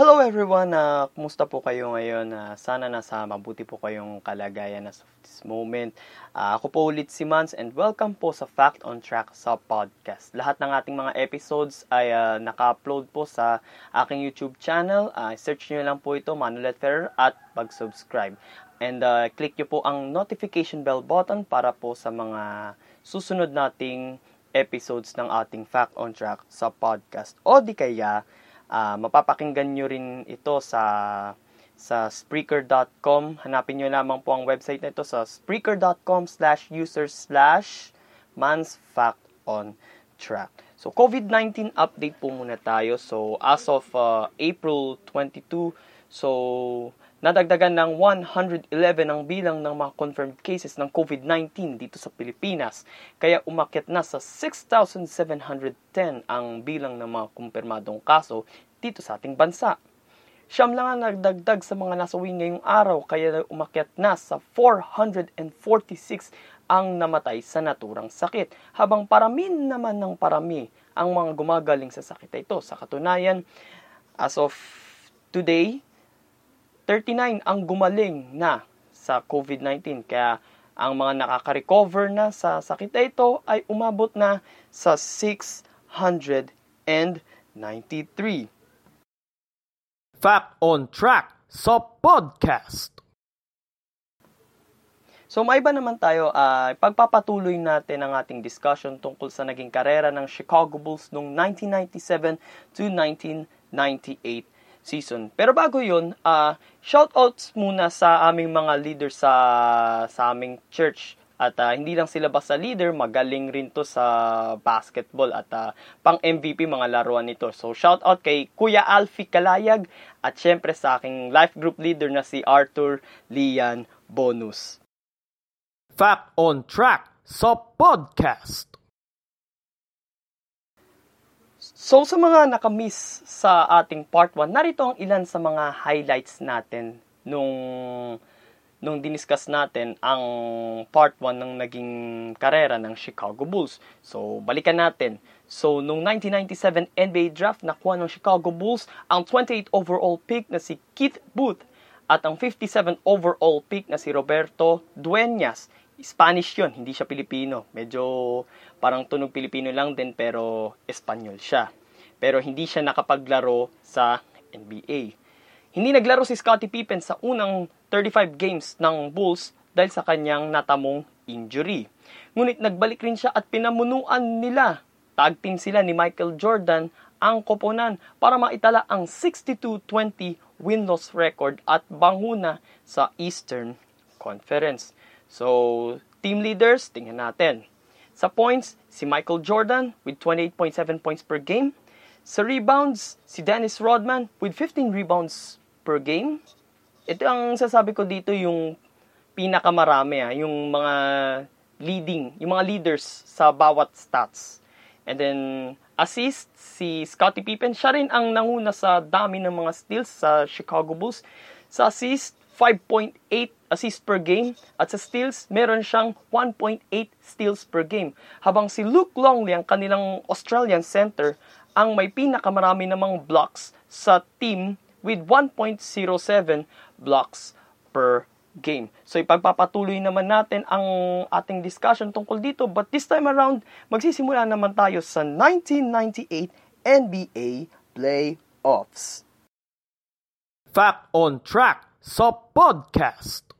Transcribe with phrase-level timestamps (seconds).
[0.00, 2.32] Hello everyone, uh, kumusta po kayo ngayon?
[2.32, 5.92] Uh, sana nasa mabuti po kayong kalagayan as of this moment.
[6.32, 10.32] Uh, ako po ulit si Mans and welcome po sa Fact on Track sa podcast.
[10.32, 13.60] Lahat ng ating mga episodes ay uh, naka-upload po sa
[13.92, 15.12] aking YouTube channel.
[15.12, 18.40] Uh, search nyo lang po ito, Manuel Ferrer, at pag-subscribe.
[18.80, 22.72] And uh, click nyo po ang notification bell button para po sa mga
[23.04, 24.16] susunod nating
[24.56, 27.36] episodes ng ating Fact on Track sa podcast.
[27.44, 28.24] O di kaya,
[28.70, 31.34] uh, mapapakinggan nyo rin ito sa
[31.80, 33.40] sa Spreaker.com.
[33.40, 37.96] Hanapin nyo lamang po ang website na ito sa Spreaker.com slash user slash
[38.36, 39.72] Man's Fact on
[40.20, 40.52] Track.
[40.76, 43.00] So, COVID-19 update po muna tayo.
[43.00, 45.72] So, as of uh, April 22,
[46.08, 46.28] so,
[47.20, 48.72] nadagdagan ng 111
[49.12, 52.88] ang bilang ng mga confirmed cases ng COVID-19 dito sa Pilipinas.
[53.20, 58.48] Kaya umakyat na sa 6,710 ang bilang ng mga kumpirmadong kaso
[58.80, 59.76] dito sa ating bansa.
[60.50, 66.34] Siyam lang ang nagdagdag sa mga nasawi ngayong araw kaya umakyat na sa 446
[66.66, 68.50] ang namatay sa naturang sakit.
[68.74, 72.58] Habang parami naman ng parami ang mga gumagaling sa sakit ito.
[72.62, 73.46] Sa katunayan,
[74.18, 74.54] as of
[75.30, 75.78] today,
[76.90, 80.02] 39 ang gumaling na sa COVID-19.
[80.02, 80.42] Kaya
[80.74, 84.42] ang mga nakaka-recover na sa sakit na ito ay umabot na
[84.74, 86.86] sa 693.
[90.20, 92.92] Fact on Track sa podcast.
[95.24, 100.12] So may iba naman tayo, uh, pagpapatuloy natin ang ating discussion tungkol sa naging karera
[100.12, 102.36] ng Chicago Bulls noong 1997
[102.76, 104.44] to 1998
[104.84, 105.32] season.
[105.32, 106.52] Pero bago yun, uh,
[106.84, 109.32] shoutouts muna sa aming mga leaders sa,
[110.04, 111.16] sa aming church.
[111.40, 114.04] At uh, hindi lang sila basta leader, magaling rin to sa
[114.60, 115.72] basketball at uh,
[116.04, 117.48] pang MVP mga laruan nito.
[117.56, 119.88] So shout out kay Kuya Alfie Kalayag
[120.20, 123.00] at syempre sa aking life group leader na si Arthur
[123.32, 124.84] Lian Bonus.
[125.96, 128.68] Fact on Track sa podcast.
[131.56, 137.00] So sa mga nakamiss sa ating part 1, narito ang ilan sa mga highlights natin
[137.24, 137.48] nung
[138.80, 140.24] nung diniscuss natin ang
[140.88, 141.92] part 1 ng naging
[142.40, 143.76] karera ng Chicago Bulls.
[144.00, 145.20] So, balikan natin.
[145.44, 150.80] So, nung 1997 NBA draft, nakuha ng Chicago Bulls ang 28 overall pick na si
[150.96, 151.60] Keith Booth
[152.08, 155.68] at ang 57 overall pick na si Roberto Dueñas.
[156.00, 157.68] Spanish yon hindi siya Pilipino.
[157.76, 158.02] Medyo
[158.80, 161.68] parang tunog Pilipino lang din pero Espanyol siya.
[162.16, 164.24] Pero hindi siya nakapaglaro sa
[164.56, 165.19] NBA.
[165.70, 171.06] Hindi naglaro si Scottie Pippen sa unang 35 games ng Bulls dahil sa kanyang natamong
[171.30, 171.86] injury.
[172.34, 174.82] Ngunit nagbalik rin siya at pinamunuan nila.
[175.14, 176.90] Tag team sila ni Michael Jordan
[177.22, 183.78] ang koponan para maitala ang 62-20 win-loss record at banguna sa Eastern
[184.18, 184.90] Conference.
[185.30, 187.62] So, team leaders, tingnan natin.
[188.18, 191.78] Sa points, si Michael Jordan with 28.7 points per game.
[192.26, 195.59] Sa rebounds, si Dennis Rodman with 15 rebounds
[195.90, 196.38] per game.
[197.10, 198.78] Ito ang sasabi ko dito yung
[199.34, 200.94] pinakamarami ah, yung mga
[201.82, 204.62] leading, yung mga leaders sa bawat stats.
[205.02, 205.38] And then
[205.98, 210.94] assist si Scottie Pippen, siya rin ang nanguna sa dami ng mga steals sa Chicago
[210.94, 211.26] Bulls.
[211.66, 213.18] Sa assist, 5.8
[213.74, 216.84] assist per game at sa steals, meron siyang 1.8
[217.18, 218.14] steals per game.
[218.46, 221.34] Habang si Luke Longley, ang kanilang Australian center,
[221.74, 226.64] ang may pinakamarami namang blocks sa team with 1.07
[227.00, 227.54] blocks
[227.90, 228.26] per
[228.58, 228.90] game.
[229.06, 230.82] So ipagpapatuloy naman natin ang
[231.30, 233.62] ating discussion tungkol dito but this time around
[233.92, 236.50] magsisimula naman tayo sa 1998
[236.82, 239.22] NBA Playoffs.
[240.70, 243.59] Fact on Track sa podcast.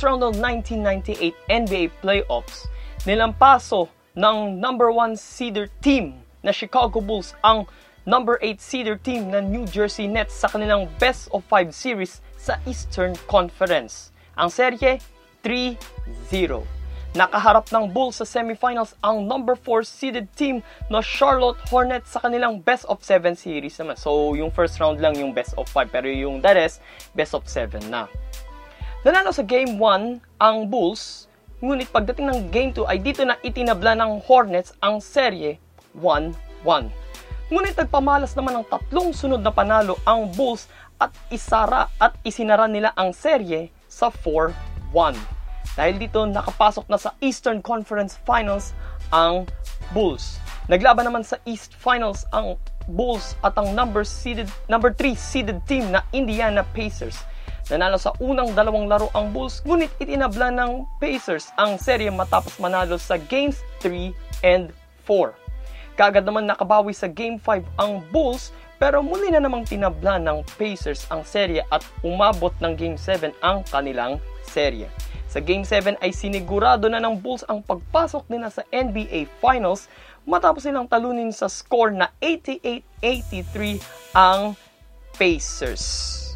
[0.00, 2.72] First round ng 1998 NBA playoffs,
[3.04, 3.84] nilampaso
[4.16, 7.68] ng number 1 seeder team na Chicago Bulls ang
[8.08, 12.56] number 8 seeder team na New Jersey Nets sa kanilang best of 5 series sa
[12.64, 14.08] Eastern Conference.
[14.40, 15.04] Ang serye,
[15.44, 15.76] 3-0.
[17.12, 22.64] Nakaharap ng Bulls sa semifinals ang number 4 seeded team na Charlotte Hornets sa kanilang
[22.64, 24.00] best of 7 series naman.
[24.00, 26.80] So, yung first round lang yung best of 5 pero yung the rest,
[27.12, 28.08] best of 7 na.
[29.00, 31.24] Nanalo sa game 1 ang Bulls,
[31.64, 35.56] ngunit pagdating ng game 2 ay dito na itinabla ng Hornets ang serye
[35.96, 36.36] 1-1.
[37.48, 40.68] Ngunit nagpamalas naman ng tatlong sunod na panalo ang Bulls
[41.00, 45.16] at isara at isinara nila ang serye sa 4-1.
[45.80, 48.76] Dahil dito nakapasok na sa Eastern Conference Finals
[49.16, 49.48] ang
[49.96, 50.36] Bulls.
[50.68, 55.88] Naglaban naman sa East Finals ang Bulls at ang number seeded number 3 seeded team
[55.88, 57.24] na Indiana Pacers.
[57.70, 62.98] Nanalo sa unang dalawang laro ang Bulls, ngunit itinabla ng Pacers ang serye matapos manalo
[62.98, 64.10] sa Games 3
[64.42, 64.74] and
[65.06, 65.30] 4.
[65.94, 68.50] Kagad naman nakabawi sa Game 5 ang Bulls
[68.80, 73.62] pero muli na namang tinabla ng Pacers ang serye at umabot ng Game 7 ang
[73.70, 74.90] kanilang serye.
[75.30, 79.86] Sa Game 7 ay sinigurado na ng Bulls ang pagpasok nila sa NBA Finals
[80.26, 83.78] matapos silang talunin sa score na 88-83
[84.16, 84.58] ang
[85.14, 86.29] Pacers.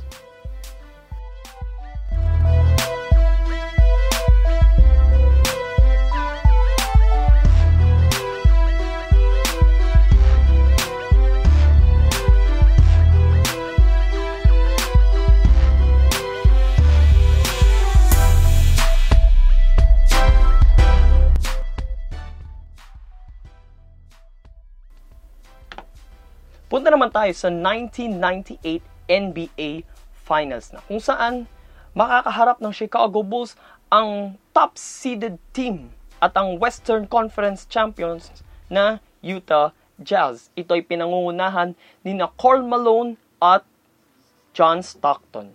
[26.74, 29.86] Punta naman tayo sa 1998 NBA
[30.26, 31.46] Finals na kung saan
[31.94, 33.54] makakaharap ng Chicago Bulls
[33.94, 38.34] ang top seeded team at ang Western Conference champions
[38.66, 39.70] na Utah
[40.02, 40.50] Jazz.
[40.58, 43.62] Ito ay pinangungunahan ni na Karl Malone at
[44.50, 45.54] John Stockton.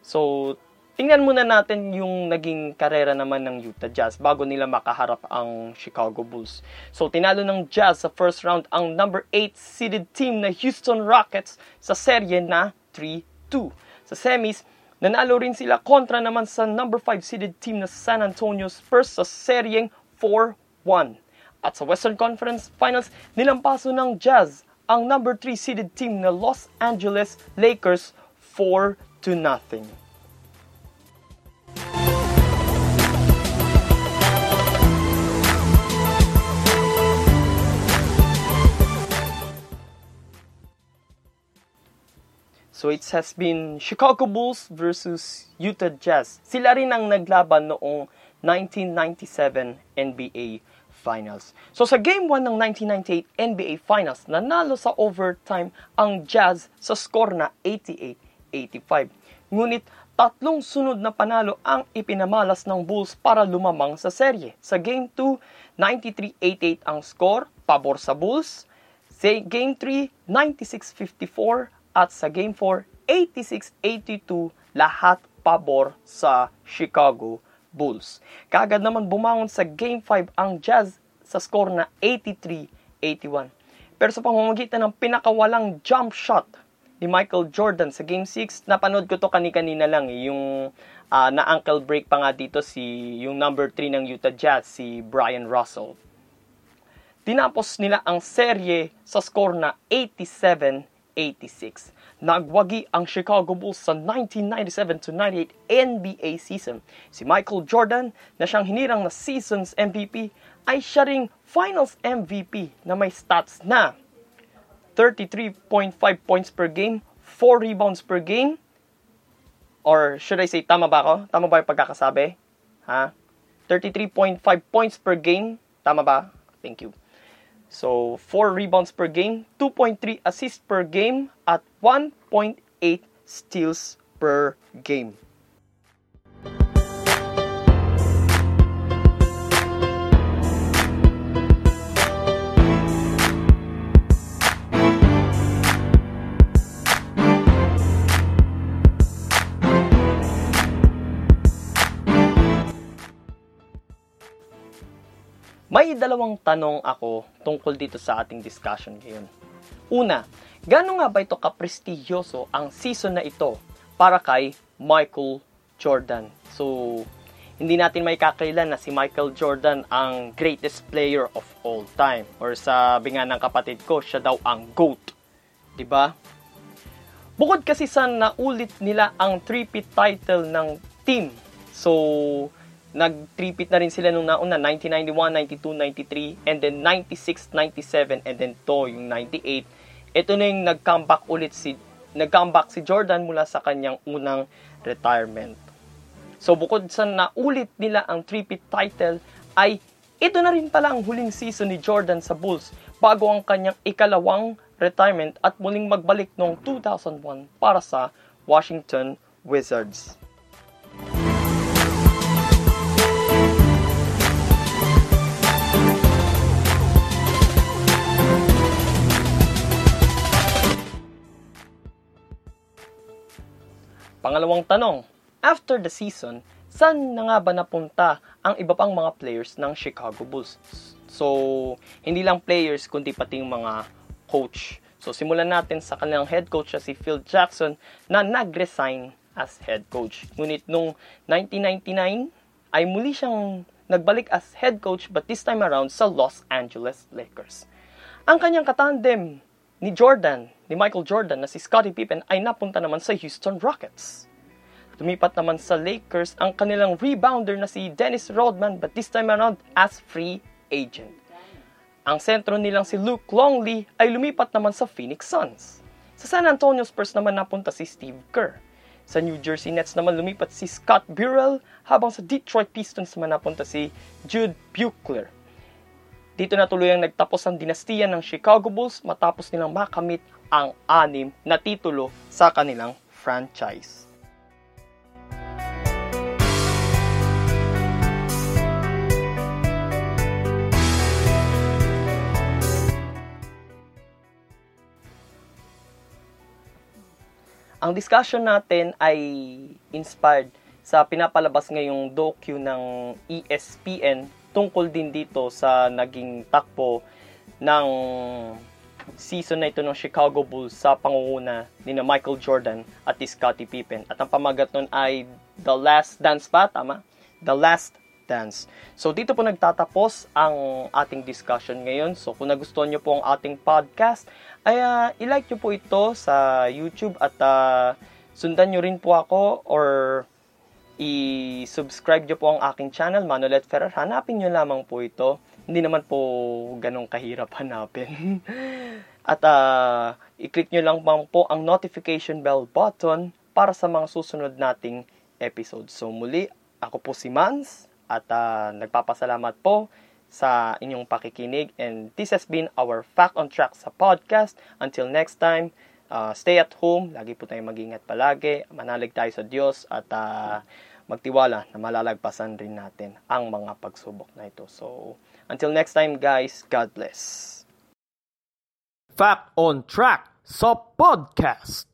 [0.00, 0.56] So,
[0.98, 6.26] Tingnan muna natin yung naging karera naman ng Utah Jazz bago nila makaharap ang Chicago
[6.26, 6.66] Bulls.
[6.90, 11.62] So tinalo ng Jazz sa first round ang number 8 seeded team na Houston Rockets
[11.78, 13.70] sa serye na 3-2.
[14.02, 14.66] Sa semis,
[14.98, 19.22] nanalo rin sila kontra naman sa number 5 seeded team na San Antonio Spurs sa
[19.22, 21.22] seryeng 4-1.
[21.62, 26.66] At sa Western Conference Finals, nilampaso ng Jazz ang number 3 seeded team na Los
[26.82, 28.10] Angeles Lakers
[28.42, 29.86] 4 to nothing.
[42.80, 46.40] So it has been Chicago Bulls versus Utah Jazz.
[46.40, 48.08] Sila rin ang naglaban noong
[48.40, 51.52] 1997 NBA Finals.
[51.76, 57.36] So sa Game 1 ng 1998 NBA Finals, nanalo sa overtime ang Jazz sa score
[57.36, 59.12] na 88-85.
[59.52, 59.84] Ngunit
[60.16, 64.56] tatlong sunod na panalo ang ipinamalas ng Bulls para lumamang sa serye.
[64.64, 68.64] Sa Game 2, 93-88 ang score, pabor sa Bulls.
[69.12, 72.88] Sa Game 3, 96-54 at sa Game 4,
[73.84, 77.44] 86-82 lahat pabor sa Chicago
[77.76, 78.24] Bulls.
[78.48, 83.52] Kagad naman bumangon sa Game 5 ang Jazz sa score na 83-81.
[84.00, 86.48] Pero sa pamamagitan ng pinakawalang jump shot
[87.00, 90.72] ni Michael Jordan sa Game 6, napanood ko to kani-kanina lang eh, yung
[91.12, 92.80] uh, na ankle break pa nga dito si
[93.20, 96.00] yung number 3 ng Utah Jazz, si Brian Russell.
[97.28, 101.92] Tinapos nila ang serye sa score na 87 86.
[102.20, 106.84] Nagwagi ang Chicago Bulls sa 1997 to 98 NBA season.
[107.08, 110.30] Si Michael Jordan na siyang hinirang na season's MVP
[110.68, 113.96] ay siya ring finals MVP na may stats na
[114.94, 115.96] 33.5
[116.28, 118.60] points per game, 4 rebounds per game,
[119.80, 121.14] or should I say, tama ba ako?
[121.32, 122.36] Tama ba yung pagkakasabi?
[122.84, 123.16] Ha?
[123.64, 126.28] 33.5 points per game, tama ba?
[126.60, 126.92] Thank you.
[127.70, 132.58] So, 4 rebounds per game, 2.3 assists per game, at 1.8
[133.24, 135.16] steals per game.
[155.70, 159.22] May dalawang tanong ako tungkol dito sa ating discussion ngayon.
[159.86, 160.26] Una,
[160.66, 163.54] gaano nga ba ito kaprestigyoso ang season na ito
[163.94, 164.50] para kay
[164.82, 165.38] Michael
[165.78, 166.26] Jordan.
[166.50, 167.06] So,
[167.54, 172.26] hindi natin may kakailan na si Michael Jordan ang greatest player of all time.
[172.42, 175.14] Or sabi nga ng kapatid ko, siya daw ang GOAT.
[175.86, 176.18] ba?
[177.38, 181.30] Bukod kasi sa naulit nila ang three-peat title ng team.
[181.70, 182.50] So,
[182.90, 188.52] nag-three-peat na rin sila nung nauna, 1991, 92, 93, and then 96, 97, and then
[188.66, 189.62] to, yung 98.
[190.10, 191.78] Ito na yung nag-comeback ulit si
[192.10, 194.50] nag-comeback si Jordan mula sa kanyang unang
[194.82, 195.54] retirement.
[196.42, 199.22] So bukod sa naulit nila ang three-peat title,
[199.54, 199.78] ay
[200.18, 204.58] ito na rin pala ang huling season ni Jordan sa Bulls bago ang kanyang ikalawang
[204.82, 208.10] retirement at muling magbalik noong 2001 para sa
[208.48, 209.14] Washington
[209.46, 210.18] Wizards.
[224.20, 225.00] Pangalawang tanong,
[225.40, 230.20] After the season, saan na nga ba napunta ang iba pang mga players ng Chicago
[230.20, 230.60] Bulls?
[231.08, 233.88] So, hindi lang players kundi pati yung mga
[234.28, 234.84] coach.
[235.00, 239.88] So, simulan natin sa kanilang head coach na si Phil Jackson na nag-resign as head
[239.88, 240.28] coach.
[240.36, 240.92] Ngunit nung
[241.24, 242.28] 1999
[242.76, 247.64] ay muli siyang nagbalik as head coach but this time around sa Los Angeles Lakers.
[248.28, 249.40] Ang kanyang katandem
[249.80, 254.28] ni Jordan, ni Michael Jordan na si Scottie Pippen ay napunta naman sa Houston Rockets.
[255.00, 259.56] Lumipat naman sa Lakers ang kanilang rebounder na si Dennis Rodman but this time around
[259.72, 261.08] as free agent.
[262.04, 265.80] Ang sentro nilang si Luke Longley ay lumipat naman sa Phoenix Suns.
[266.20, 268.60] Sa San Antonio Spurs naman napunta si Steve Kerr.
[269.08, 271.56] Sa New Jersey Nets naman lumipat si Scott Burrell
[271.88, 273.88] habang sa Detroit Pistons naman napunta si
[274.28, 275.32] Jude Buechler.
[276.40, 281.60] Dito na tuluyang nagtapos ang dinastiya ng Chicago Bulls matapos nilang makamit ang anim na
[281.60, 284.08] titulo sa kanilang franchise.
[297.84, 299.20] Ang discussion natin ay
[299.92, 300.48] inspired
[300.80, 307.02] sa pinapalabas ngayong docu ng ESPN tungkol din dito sa naging takbo
[307.60, 307.86] ng
[309.16, 313.66] season na ito ng Chicago Bulls sa pangunguna ni na Michael Jordan at ni Scottie
[313.66, 314.06] Pippen.
[314.06, 315.26] At ang pamagat nun ay
[315.58, 316.70] The Last Dance ba?
[316.70, 317.02] Tama?
[317.42, 317.96] The Last
[318.30, 318.70] Dance.
[318.94, 322.14] So dito po nagtatapos ang ating discussion ngayon.
[322.14, 324.30] So kung nagustuhan nyo po ang ating podcast,
[324.62, 327.98] ay uh, i-like nyo po ito sa YouTube at uh,
[328.36, 329.86] sundan nyo rin po ako or
[331.00, 333.88] i-subscribe nyo po ang aking channel, Manolet Ferrer.
[333.96, 335.40] Hanapin nyo lamang po ito.
[335.64, 336.20] Hindi naman po
[336.76, 338.44] ganong kahirap hanapin.
[339.32, 341.00] at uh, i-click nyo lang
[341.32, 345.08] po ang notification bell button para sa mga susunod nating
[345.40, 345.88] episode.
[345.88, 346.52] So muli,
[346.84, 349.88] ako po si Mans at uh, nagpapasalamat po
[350.28, 351.72] sa inyong pakikinig.
[351.80, 354.60] And this has been our Fact on Track sa podcast.
[354.78, 355.72] Until next time,
[356.10, 357.14] uh, stay at home.
[357.14, 358.66] Lagi po tayong mag-ingat palagi.
[358.74, 360.60] Manalig tayo sa Diyos at uh,
[361.10, 364.66] magtiwala na malalagpasan rin natin ang mga pagsubok na ito.
[364.70, 365.16] So,
[365.50, 367.62] until next time guys, God bless.
[369.10, 371.89] Fact on Track sa podcast.